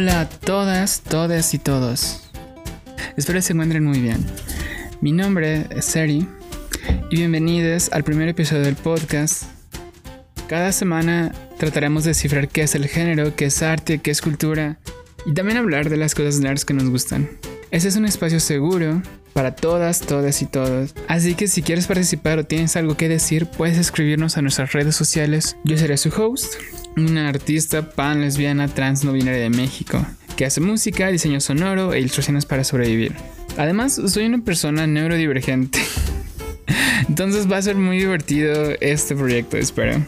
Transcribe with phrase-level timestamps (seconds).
[0.00, 2.20] Hola a todas, todas y todos.
[3.16, 4.24] Espero se encuentren muy bien.
[5.00, 6.24] Mi nombre es Seri
[7.10, 9.42] y bienvenidos al primer episodio del podcast.
[10.46, 14.78] Cada semana trataremos de descifrar qué es el género, qué es arte, qué es cultura
[15.26, 17.28] y también hablar de las cosas nerds que nos gustan.
[17.72, 20.94] Este es un espacio seguro para todas, todas y todos.
[21.08, 24.94] Así que si quieres participar o tienes algo que decir, puedes escribirnos a nuestras redes
[24.94, 25.56] sociales.
[25.64, 26.54] Yo seré su host,
[26.96, 30.04] una artista pan lesbiana trans no binaria de México,
[30.36, 33.14] que hace música, diseño sonoro e ilustraciones para sobrevivir.
[33.56, 35.80] Además, soy una persona neurodivergente.
[37.08, 40.04] Entonces va a ser muy divertido este proyecto, espero.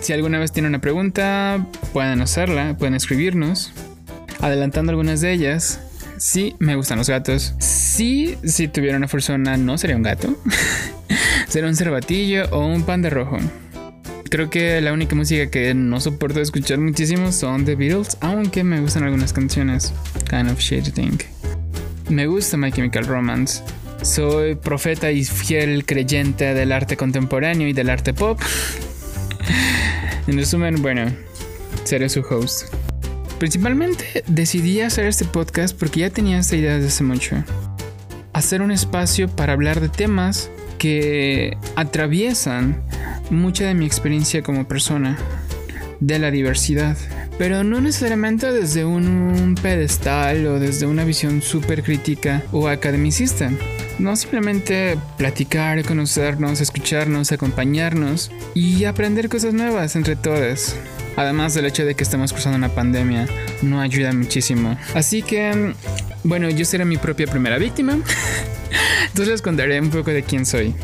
[0.00, 3.72] Si alguna vez tienen una pregunta, pueden hacerla, pueden escribirnos.
[4.40, 5.80] Adelantando algunas de ellas,
[6.18, 7.54] sí me gustan los gatos.
[7.58, 10.36] Sí, si tuviera una persona, no sería un gato.
[11.48, 13.38] sería un cervatillo o un pan de rojo.
[14.32, 18.80] Creo que la única música que no soporto escuchar muchísimo son The Beatles, aunque me
[18.80, 19.92] gustan algunas canciones.
[20.30, 21.18] Kind of shady thing.
[22.08, 23.62] Me gusta My Chemical Romance.
[24.00, 28.40] Soy profeta y fiel creyente del arte contemporáneo y del arte pop.
[30.26, 31.14] en resumen, bueno,
[31.84, 32.72] seré su host.
[33.38, 37.44] Principalmente decidí hacer este podcast porque ya tenía esta idea desde hace mucho.
[38.32, 42.82] Hacer un espacio para hablar de temas que atraviesan
[43.32, 45.18] mucha de mi experiencia como persona,
[46.00, 46.96] de la diversidad,
[47.38, 53.50] pero no necesariamente desde un, pedestal o desde una visión súper crítica o academicista.
[53.98, 60.76] No simplemente platicar, conocernos, escucharnos, acompañarnos y aprender cosas nuevas entre todas.
[61.16, 63.28] Además del hecho de que estamos cruzando una pandemia,
[63.60, 64.76] no ayuda muchísimo.
[64.94, 65.74] Así que,
[66.24, 67.98] bueno, yo seré mi propia primera víctima.
[69.08, 70.74] Entonces les contaré un poco de quién soy.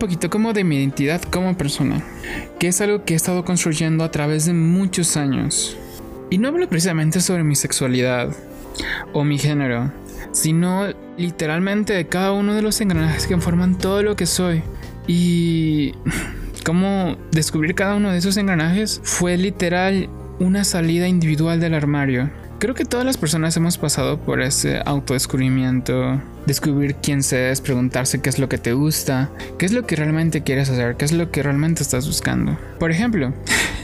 [0.00, 2.02] Poquito como de mi identidad como persona,
[2.58, 5.76] que es algo que he estado construyendo a través de muchos años.
[6.30, 8.34] Y no hablo precisamente sobre mi sexualidad
[9.12, 9.92] o mi género,
[10.32, 14.62] sino literalmente de cada uno de los engranajes que forman todo lo que soy.
[15.06, 15.92] Y
[16.64, 20.08] cómo descubrir cada uno de esos engranajes fue literal
[20.40, 22.30] una salida individual del armario.
[22.60, 28.20] Creo que todas las personas hemos pasado por ese autodescubrimiento, descubrir quién se es, preguntarse
[28.20, 31.12] qué es lo que te gusta, qué es lo que realmente quieres hacer, qué es
[31.12, 32.58] lo que realmente estás buscando.
[32.78, 33.32] Por ejemplo,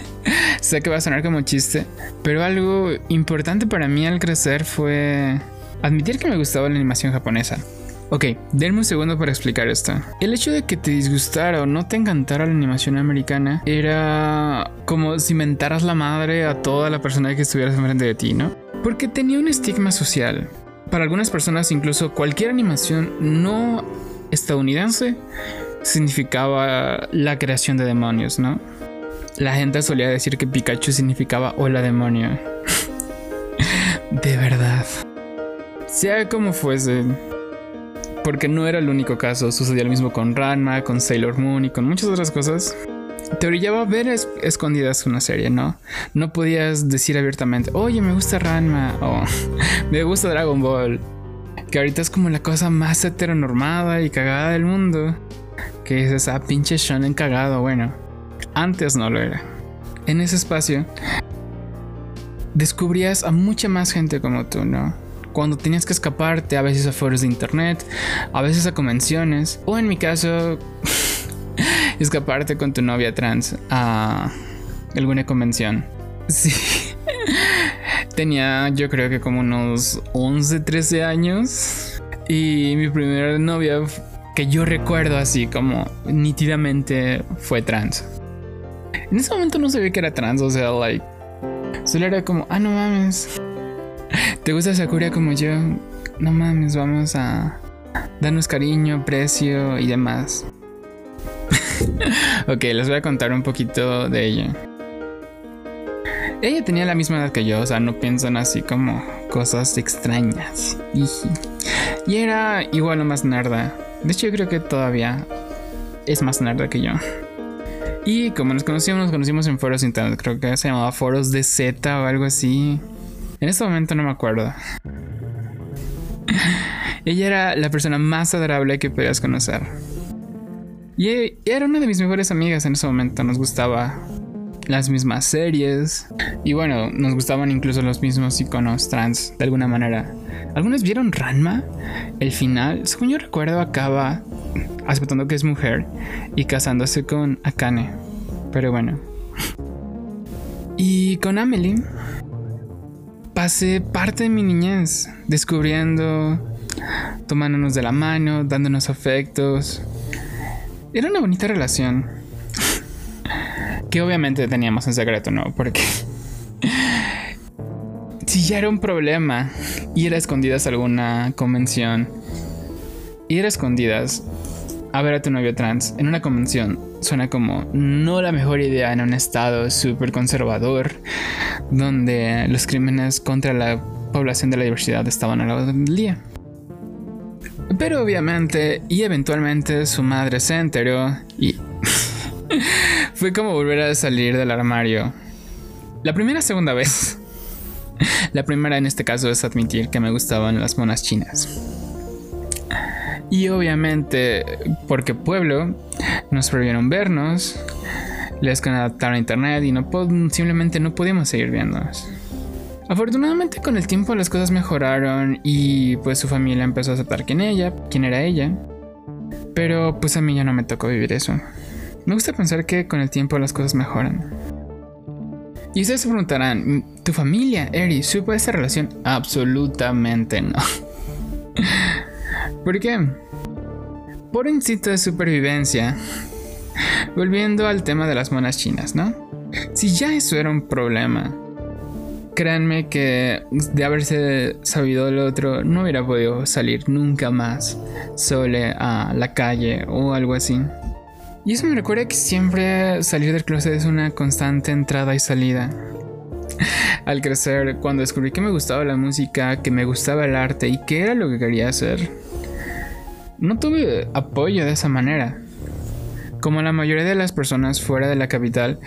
[0.60, 1.86] sé que va a sonar como chiste,
[2.22, 5.40] pero algo importante para mí al crecer fue
[5.80, 7.56] admitir que me gustaba la animación japonesa.
[8.08, 9.92] Ok, denme un segundo para explicar esto.
[10.20, 15.18] El hecho de que te disgustara o no te encantara la animación americana era como
[15.18, 18.54] si mentaras la madre a toda la persona que estuvieras enfrente de ti, ¿no?
[18.86, 20.48] Porque tenía un estigma social.
[20.92, 23.84] Para algunas personas incluso cualquier animación no
[24.30, 25.16] estadounidense
[25.82, 28.60] significaba la creación de demonios, ¿no?
[29.38, 32.38] La gente solía decir que Pikachu significaba hola demonio.
[34.22, 34.86] de verdad.
[35.88, 37.02] Sea como fuese.
[38.22, 41.70] Porque no era el único caso, sucedía lo mismo con Ranma, con Sailor Moon y
[41.70, 42.76] con muchas otras cosas.
[43.40, 44.08] Te orillaba a ver
[44.42, 45.76] escondidas una serie, ¿no?
[46.14, 49.24] No podías decir abiertamente, oye, me gusta Ranma o
[49.90, 51.00] me gusta Dragon Ball.
[51.70, 55.16] Que ahorita es como la cosa más heteronormada y cagada del mundo.
[55.84, 57.92] Que es esa pinche shonen cagado, bueno.
[58.54, 59.42] Antes no lo era.
[60.06, 60.86] En ese espacio
[62.54, 64.94] descubrías a mucha más gente como tú, ¿no?
[65.32, 67.84] Cuando tenías que escaparte a veces a foros de internet,
[68.32, 70.58] a veces a convenciones, o en mi caso,
[71.98, 74.30] escaparte con tu novia trans a
[74.94, 75.84] alguna convención.
[76.28, 76.52] Sí.
[78.16, 82.02] Tenía yo creo que como unos 11, 13 años.
[82.28, 83.80] Y mi primera novia
[84.34, 88.04] que yo recuerdo así como nítidamente fue trans.
[89.10, 91.04] En ese momento no sabía que era trans, o sea, like.
[91.84, 93.40] Solo era como, ah, no mames.
[94.42, 95.52] ¿Te gusta Sakura como yo?
[96.18, 97.58] No mames, vamos a
[98.20, 100.44] darnos cariño, precio y demás.
[102.48, 104.54] ok, les voy a contar un poquito de ella.
[106.42, 110.76] Ella tenía la misma edad que yo, o sea, no piensan así como cosas extrañas.
[112.06, 113.74] Y era igual o más nerda.
[114.02, 115.26] De hecho, yo creo que todavía
[116.06, 116.92] es más nerda que yo.
[118.04, 120.20] Y como nos conocimos, nos conocimos en foros internet.
[120.22, 122.78] Creo que se llamaba Foros de Z o algo así.
[123.40, 124.54] En este momento no me acuerdo.
[127.04, 129.62] Ella era la persona más adorable que podías conocer.
[130.96, 133.22] Y era una de mis mejores amigas en ese momento.
[133.22, 134.00] Nos gustaba
[134.66, 136.06] las mismas series.
[136.44, 140.14] Y bueno, nos gustaban incluso los mismos iconos trans de alguna manera.
[140.54, 141.64] ¿Algunos vieron Ranma?
[142.18, 144.22] El final, según yo recuerdo, acaba
[144.86, 145.84] aceptando que es mujer
[146.34, 147.90] y casándose con Akane.
[148.52, 148.98] Pero bueno.
[150.78, 151.76] Y con Amelie
[153.34, 156.56] pasé parte de mi niñez descubriendo,
[157.26, 159.82] tomándonos de la mano, dándonos afectos.
[160.92, 162.06] Era una bonita relación.
[163.90, 165.52] que obviamente teníamos en secreto, ¿no?
[165.56, 165.82] Porque
[168.26, 169.50] si ya era un problema
[169.94, 172.08] ir a escondidas a alguna convención,
[173.28, 174.22] ir a escondidas
[174.92, 178.92] a ver a tu novio trans en una convención suena como no la mejor idea
[178.92, 180.92] en un estado súper conservador
[181.70, 183.82] donde los crímenes contra la
[184.12, 186.18] población de la diversidad estaban a la orden del día.
[187.78, 191.56] Pero obviamente y eventualmente su madre se enteró y
[193.14, 195.12] fue como volver a salir del armario.
[196.02, 197.18] La primera segunda vez.
[198.32, 201.48] La primera en este caso es admitir que me gustaban las monas chinas.
[203.30, 204.44] Y obviamente,
[204.86, 205.74] porque pueblo,
[206.30, 207.58] nos prohibieron vernos,
[208.40, 209.88] les conectaron a internet y no
[210.30, 212.08] simplemente no podíamos seguir viéndonos.
[212.88, 217.40] Afortunadamente con el tiempo las cosas mejoraron y pues su familia empezó a aceptar quién
[217.40, 218.52] ella, quién era ella.
[219.54, 221.40] Pero pues a mí ya no me tocó vivir eso.
[222.04, 224.32] Me gusta pensar que con el tiempo las cosas mejoran.
[225.74, 228.88] Y ustedes se preguntarán, ¿tu familia, Eri, supo esta relación?
[229.04, 230.54] Absolutamente no.
[232.64, 233.04] ¿Por qué?
[234.32, 235.96] Por instinto de supervivencia.
[237.16, 239.12] Volviendo al tema de las monas chinas, ¿no?
[239.74, 241.34] Si ya eso era un problema,
[242.36, 247.76] créanme que de haberse sabido el otro, no hubiera podido salir nunca más
[248.14, 250.60] sole a la calle o algo así.
[251.44, 255.70] Y eso me recuerda que siempre salir del closet es una constante entrada y salida.
[257.04, 260.84] Al crecer, cuando descubrí que me gustaba la música, que me gustaba el arte y
[260.84, 262.10] que era lo que quería hacer,
[263.38, 265.38] no tuve apoyo de esa manera.
[266.40, 268.78] Como la mayoría de las personas fuera de la capital,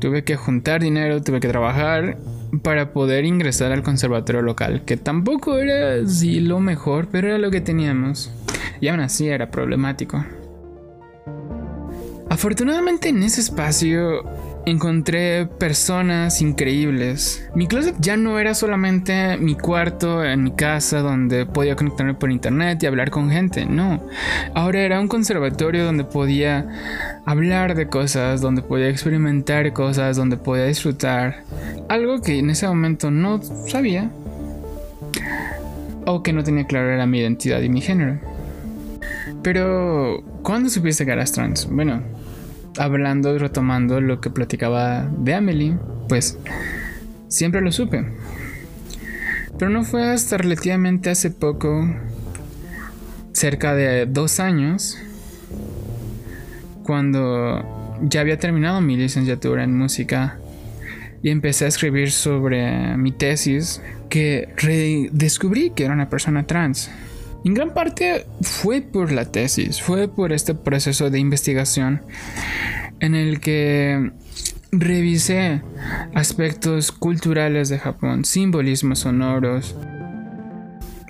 [0.00, 2.16] tuve que juntar dinero, tuve que trabajar
[2.62, 7.50] para poder ingresar al conservatorio local, que tampoco era así lo mejor, pero era lo
[7.50, 8.32] que teníamos.
[8.80, 10.24] Y aún así era problemático.
[12.28, 14.24] Afortunadamente en ese espacio
[14.70, 17.48] encontré personas increíbles.
[17.54, 22.30] Mi closet ya no era solamente mi cuarto en mi casa donde podía conectarme por
[22.30, 24.06] internet y hablar con gente, no.
[24.54, 26.68] Ahora era un conservatorio donde podía
[27.26, 31.44] hablar de cosas, donde podía experimentar cosas, donde podía disfrutar.
[31.88, 34.10] Algo que en ese momento no sabía.
[36.06, 38.18] O que no tenía claro era mi identidad y mi género.
[39.42, 41.68] Pero, ¿cuándo supiste que eras trans?
[41.70, 42.02] Bueno,
[42.78, 45.76] hablando y retomando lo que platicaba de Amelie,
[46.08, 46.38] pues
[47.28, 48.06] siempre lo supe.
[49.58, 51.88] Pero no fue hasta relativamente hace poco,
[53.32, 54.98] cerca de dos años,
[56.82, 60.38] cuando ya había terminado mi licenciatura en música
[61.22, 66.90] y empecé a escribir sobre mi tesis, que redescubrí que era una persona trans.
[67.44, 72.02] En gran parte fue por la tesis, fue por este proceso de investigación
[73.00, 74.12] en el que
[74.72, 75.62] revisé
[76.14, 79.74] aspectos culturales de Japón, simbolismos sonoros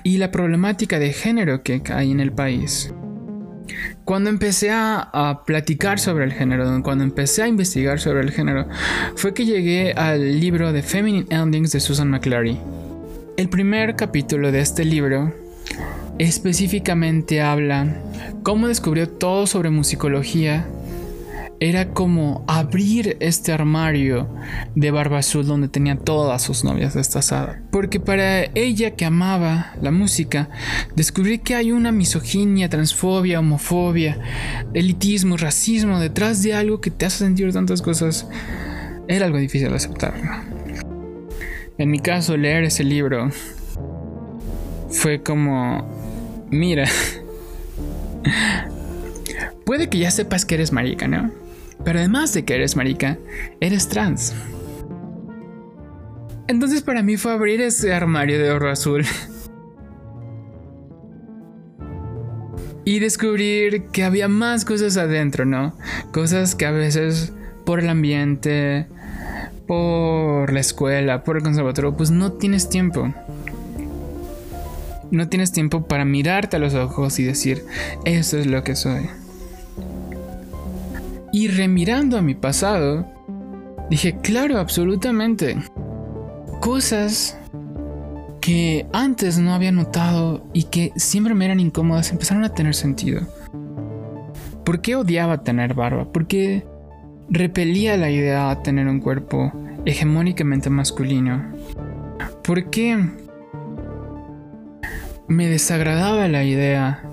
[0.05, 2.95] y la problemática de género que hay en el país.
[4.05, 8.67] Cuando empecé a, platicar sobre el género, cuando empecé a investigar sobre el género,
[9.17, 12.59] fue que llegué al libro de Feminine Endings de Susan McClary.
[13.37, 15.33] El primer capítulo de este libro
[16.21, 17.97] específicamente habla
[18.43, 20.69] cómo descubrió todo sobre musicología.
[21.61, 24.29] Era como abrir este armario
[24.75, 27.59] de barba azul donde tenía todas sus novias destazadas.
[27.71, 30.49] Porque para ella que amaba la música,
[30.95, 34.19] descubrí que hay una misoginia, transfobia, homofobia,
[34.73, 38.27] elitismo, racismo detrás de algo que te hace sentir tantas cosas.
[39.09, 40.15] Era algo difícil de aceptar.
[41.77, 43.31] En mi caso, leer ese libro
[44.91, 46.00] fue como
[46.51, 46.87] Mira.
[49.65, 51.31] Puede que ya sepas que eres marica, ¿no?
[51.85, 53.19] Pero además de que eres marica,
[53.61, 54.35] eres trans.
[56.49, 59.05] Entonces para mí fue abrir ese armario de oro azul.
[62.85, 65.75] y descubrir que había más cosas adentro, ¿no?
[66.13, 67.33] Cosas que a veces
[67.65, 68.87] por el ambiente,
[69.67, 73.15] por la escuela, por el conservatorio, pues no tienes tiempo.
[75.11, 77.65] No tienes tiempo para mirarte a los ojos y decir,
[78.05, 79.09] eso es lo que soy.
[81.33, 83.07] Y remirando a mi pasado,
[83.89, 85.57] dije, claro, absolutamente.
[86.61, 87.37] Cosas
[88.41, 93.23] que antes no había notado y que siempre me eran incómodas empezaron a tener sentido.
[94.65, 96.05] ¿Por qué odiaba tener barba?
[96.13, 96.65] ¿Por qué
[97.29, 99.53] repelía la idea de tener un cuerpo
[99.85, 101.53] hegemónicamente masculino?
[102.43, 102.99] ¿Por qué
[105.31, 107.05] me desagradaba la idea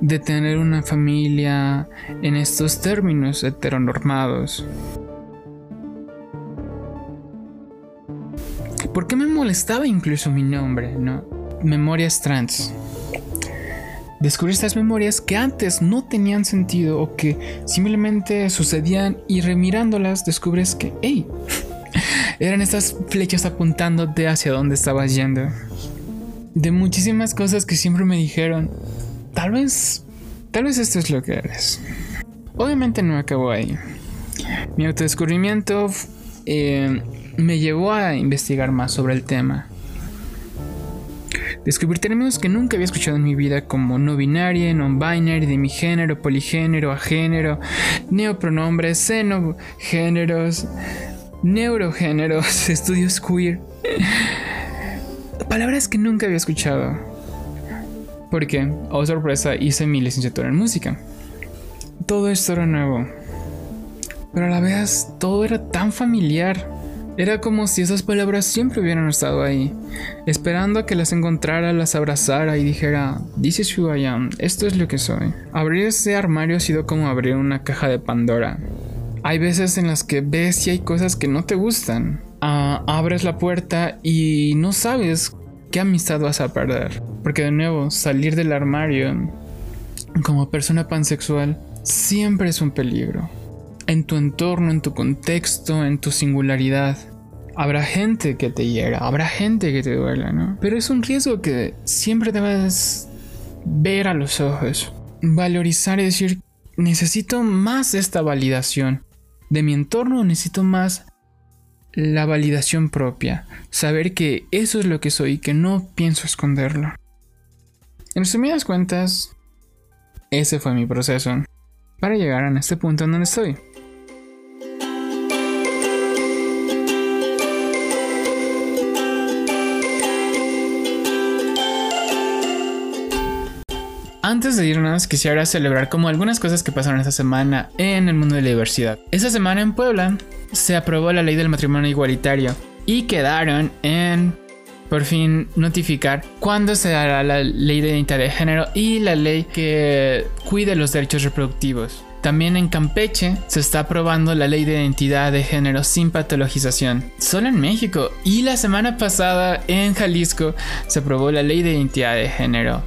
[0.00, 1.88] de tener una familia
[2.20, 4.66] en estos términos heteronormados?
[8.92, 11.24] ¿Por qué me molestaba incluso mi nombre, no?
[11.62, 12.74] Memorias trans.
[14.18, 20.74] Descubrí estas memorias que antes no tenían sentido o que simplemente sucedían y remirándolas descubres
[20.74, 21.28] que, hey,
[22.40, 25.48] eran estas flechas apuntándote hacia dónde estabas yendo.
[26.54, 28.70] De muchísimas cosas que siempre me dijeron,
[29.34, 30.04] tal vez,
[30.50, 31.80] tal vez esto es lo que eres.
[32.56, 33.78] Obviamente no acabó ahí.
[34.76, 35.86] Mi autodescubrimiento
[36.46, 37.02] eh,
[37.36, 39.66] me llevó a investigar más sobre el tema.
[41.64, 45.68] Descubrir términos que nunca había escuchado en mi vida como no binaria, non-binary, de mi
[45.68, 47.60] género, poligénero, agénero,
[48.10, 50.66] neopronombres, xenogéneros,
[51.42, 53.60] neurogéneros, estudios queer.
[55.50, 56.96] Palabras que nunca había escuchado.
[58.30, 61.00] Porque, oh sorpresa, hice mi licenciatura en música.
[62.06, 63.04] Todo esto era nuevo.
[64.32, 66.68] Pero a la vez todo era tan familiar.
[67.16, 69.74] Era como si esas palabras siempre hubieran estado ahí,
[70.24, 74.68] esperando a que las encontrara, las abrazara y dijera, This is who I am, esto
[74.68, 75.34] es lo que soy.
[75.52, 78.60] Abrir ese armario ha sido como abrir una caja de Pandora.
[79.24, 82.20] Hay veces en las que ves y hay cosas que no te gustan.
[82.40, 85.36] Ah, abres la puerta y no sabes
[85.70, 87.02] qué amistad vas a perder.
[87.22, 89.30] Porque de nuevo, salir del armario
[90.24, 93.30] como persona pansexual siempre es un peligro
[93.86, 96.96] en tu entorno, en tu contexto, en tu singularidad.
[97.56, 100.58] Habrá gente que te hiera, habrá gente que te duela, ¿no?
[100.60, 103.08] Pero es un riesgo que siempre debes
[103.64, 106.40] ver a los ojos, valorizar y decir,
[106.76, 109.02] necesito más esta validación.
[109.50, 111.06] De mi entorno necesito más
[111.92, 116.94] la validación propia, saber que eso es lo que soy y que no pienso esconderlo.
[118.14, 119.30] En resumidas cuentas,
[120.30, 121.44] ese fue mi proceso
[122.00, 123.56] para llegar a este punto en donde estoy.
[134.22, 138.36] Antes de irnos, quisiera celebrar como algunas cosas que pasaron esta semana en el mundo
[138.36, 138.98] de la diversidad.
[139.10, 140.18] Esta semana en Puebla
[140.52, 142.54] se aprobó la ley del matrimonio igualitario
[142.86, 144.34] y quedaron en
[144.88, 149.44] por fin notificar cuándo se dará la ley de identidad de género y la ley
[149.44, 152.04] que cuide los derechos reproductivos.
[152.20, 157.48] También en Campeche se está aprobando la ley de identidad de género sin patologización, solo
[157.48, 158.10] en México.
[158.24, 160.54] Y la semana pasada en Jalisco
[160.86, 162.82] se aprobó la ley de identidad de género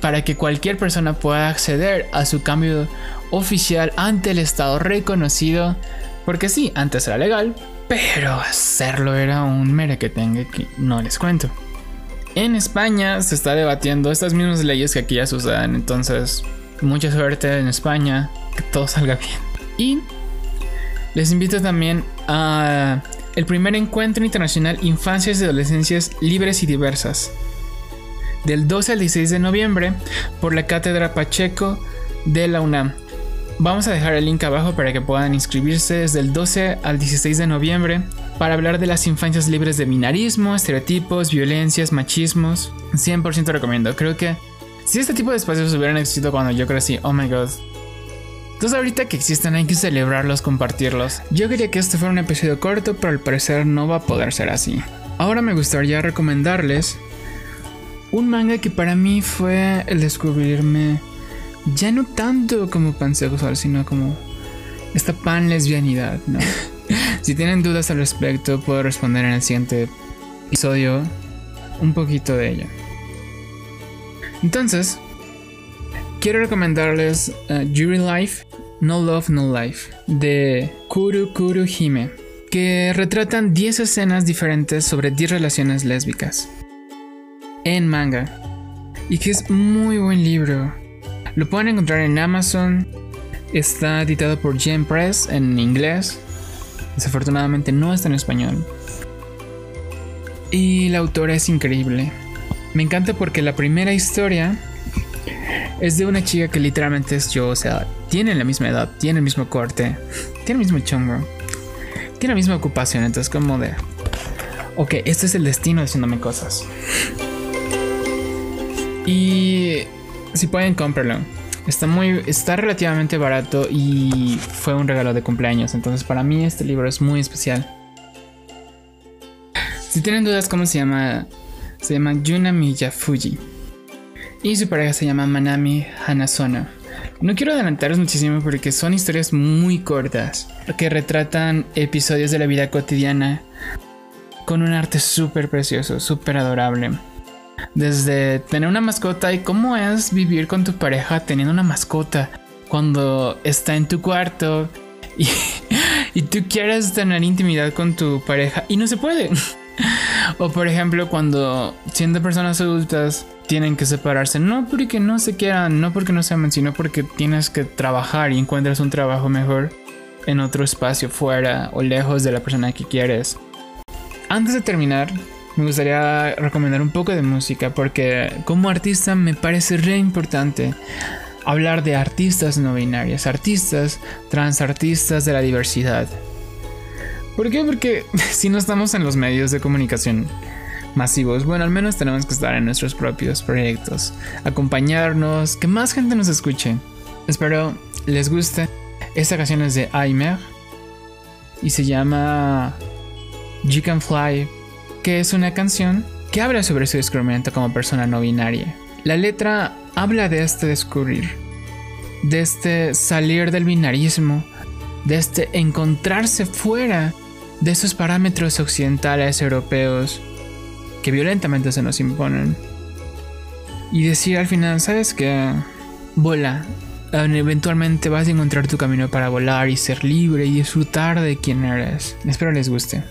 [0.00, 2.88] para que cualquier persona pueda acceder a su cambio
[3.30, 5.76] oficial ante el Estado reconocido.
[6.30, 7.56] Porque sí, antes era legal,
[7.88, 11.50] pero hacerlo era un merequetengue que no les cuento.
[12.36, 16.44] En España se está debatiendo estas mismas leyes que aquí ya suceden, entonces
[16.82, 19.40] mucha suerte en España, que todo salga bien.
[19.76, 19.98] Y
[21.14, 23.02] les invito también a
[23.34, 27.32] el primer encuentro internacional Infancias y Adolescencias Libres y Diversas,
[28.44, 29.94] del 12 al 16 de noviembre
[30.40, 31.84] por la Cátedra Pacheco
[32.24, 32.92] de la UNAM.
[33.58, 37.38] Vamos a dejar el link abajo para que puedan inscribirse desde el 12 al 16
[37.38, 38.02] de noviembre
[38.38, 42.72] para hablar de las infancias libres de binarismo, estereotipos, violencias, machismos.
[42.94, 43.94] 100% recomiendo.
[43.96, 44.36] Creo que
[44.86, 47.50] si este tipo de espacios hubieran existido cuando yo crecí, oh my god.
[48.54, 51.22] Entonces ahorita que existen hay que celebrarlos, compartirlos.
[51.30, 54.32] Yo quería que este fuera un episodio corto, pero al parecer no va a poder
[54.32, 54.82] ser así.
[55.18, 56.98] Ahora me gustaría recomendarles
[58.12, 61.00] un manga que para mí fue el descubrirme
[61.74, 64.16] ya no tanto como pansexual, sino como
[64.94, 66.38] esta pan lesbianidad, ¿no?
[67.22, 69.88] si tienen dudas al respecto, puedo responder en el siguiente
[70.46, 71.02] episodio
[71.80, 72.66] un poquito de ella.
[74.42, 74.98] Entonces,
[76.20, 78.46] quiero recomendarles uh, Jury Life,
[78.80, 82.10] No Love, No Life, de Kuru Kuru Hime,
[82.50, 86.48] que retratan 10 escenas diferentes sobre 10 relaciones lésbicas
[87.64, 88.36] en manga.
[89.08, 90.72] Y que es muy buen libro.
[91.34, 92.86] Lo pueden encontrar en Amazon.
[93.52, 96.18] Está editado por Gen Press en inglés.
[96.96, 98.64] Desafortunadamente no está en español.
[100.50, 102.12] Y la autora es increíble.
[102.74, 104.58] Me encanta porque la primera historia
[105.80, 107.48] es de una chica que literalmente es yo.
[107.48, 109.96] O sea, tiene la misma edad, tiene el mismo corte,
[110.44, 111.26] tiene el mismo chongo,
[112.18, 113.04] tiene la misma ocupación.
[113.04, 113.74] Entonces, como de
[114.76, 116.64] ok, este es el destino diciéndome cosas.
[119.06, 119.82] Y
[120.34, 121.18] si pueden, cómpralo.
[121.66, 125.74] Está muy, está relativamente barato y fue un regalo de cumpleaños.
[125.74, 127.68] Entonces para mí este libro es muy especial.
[129.88, 131.26] Si tienen dudas cómo se llama,
[131.80, 133.38] se llama Yuna Miyafuji.
[134.42, 136.66] Y su pareja se llama Manami Hanazono.
[137.20, 142.70] No quiero adelantaros muchísimo porque son historias muy cortas que retratan episodios de la vida
[142.70, 143.42] cotidiana
[144.46, 146.92] con un arte súper precioso, súper adorable.
[147.74, 152.30] Desde tener una mascota y cómo es vivir con tu pareja teniendo una mascota
[152.68, 154.68] cuando está en tu cuarto
[155.18, 155.28] y,
[156.14, 159.30] y tú quieres tener intimidad con tu pareja y no se puede.
[160.38, 165.80] o por ejemplo cuando siendo personas adultas tienen que separarse, no porque no se quieran,
[165.80, 169.70] no porque no se amen, sino porque tienes que trabajar y encuentras un trabajo mejor
[170.26, 173.38] en otro espacio fuera o lejos de la persona que quieres.
[174.28, 175.10] Antes de terminar,
[175.56, 180.74] me gustaría recomendar un poco de música porque como artista me parece re importante
[181.44, 186.08] hablar de artistas no binarias, artistas, transartistas de la diversidad.
[187.36, 187.64] ¿Por qué?
[187.64, 190.26] Porque si no estamos en los medios de comunicación,
[190.94, 191.44] masivos.
[191.44, 194.12] Bueno, al menos tenemos que estar en nuestros propios proyectos,
[194.44, 196.76] acompañarnos, que más gente nos escuche.
[197.26, 197.74] Espero
[198.06, 198.68] les guste.
[199.14, 200.38] Esta canción es de Aimer
[201.62, 202.74] y se llama
[203.64, 204.48] You Can Fly,
[205.02, 208.74] que es una canción que habla sobre su descubrimiento como persona no binaria.
[209.04, 211.30] La letra habla de este descubrir,
[212.22, 214.44] de este salir del binarismo,
[215.04, 217.14] de este encontrarse fuera
[217.60, 220.20] de esos parámetros occidentales europeos
[221.02, 222.56] que violentamente se nos imponen.
[223.92, 225.52] Y decir al final, ¿sabes qué?
[226.14, 226.64] Vola.
[227.12, 231.64] Eventualmente vas a encontrar tu camino para volar y ser libre y disfrutar de quien
[231.64, 232.16] eres.
[232.24, 233.02] Espero les guste.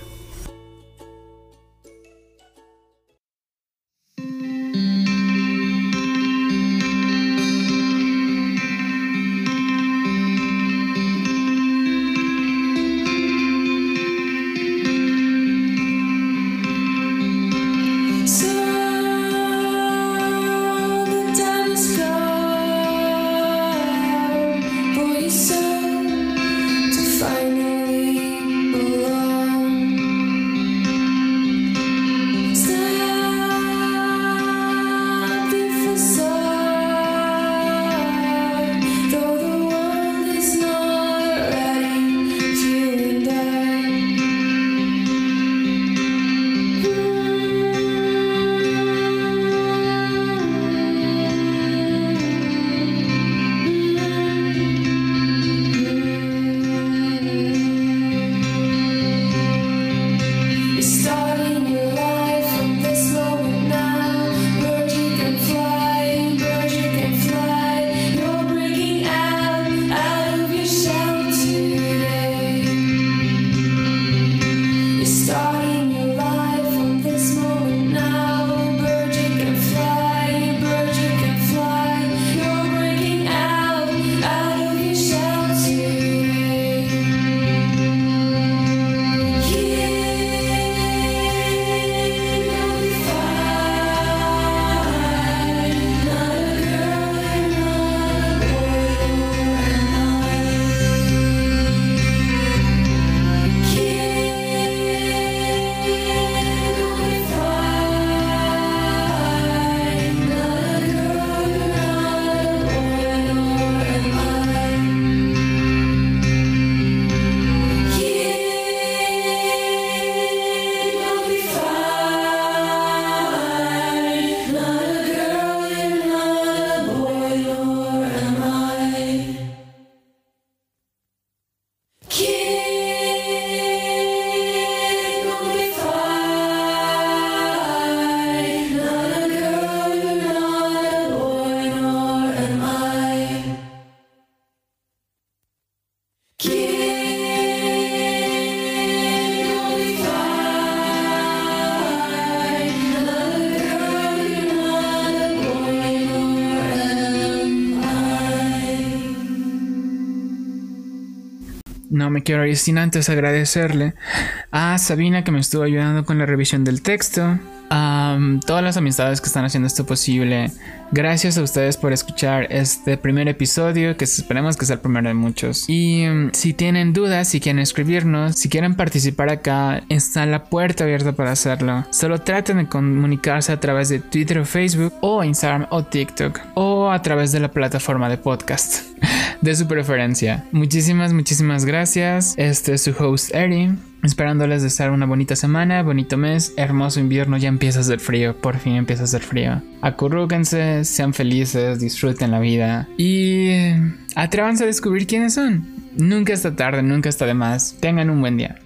[162.10, 163.94] Me quiero ir sin antes agradecerle
[164.52, 167.38] a Sabina que me estuvo ayudando con la revisión del texto,
[168.46, 170.52] todas las amistades que están haciendo esto posible,
[170.92, 175.14] Gracias a ustedes por escuchar este primer episodio, que esperemos que sea el primero de
[175.14, 175.66] muchos.
[175.68, 180.86] Y um, si tienen dudas, si quieren escribirnos, si quieren participar acá, está la puerta
[180.86, 181.86] abierta para hacerlo.
[181.92, 186.90] Solo traten de comunicarse a través de Twitter o Facebook, o Instagram o TikTok, o
[186.90, 188.82] a través de la plataforma de podcast
[189.42, 190.46] de su preferencia.
[190.52, 192.34] Muchísimas, muchísimas gracias.
[192.36, 193.89] Este es su host Eri.
[194.04, 198.36] Esperándoles de estar una bonita semana, bonito mes, hermoso invierno, ya empieza a hacer frío,
[198.40, 199.62] por fin empieza a hacer frío.
[199.82, 203.50] Acurrúquense, sean felices, disfruten la vida y
[204.16, 205.68] atrévanse a descubrir quiénes son.
[205.98, 207.76] Nunca está tarde, nunca está de más.
[207.82, 208.60] Tengan un buen día.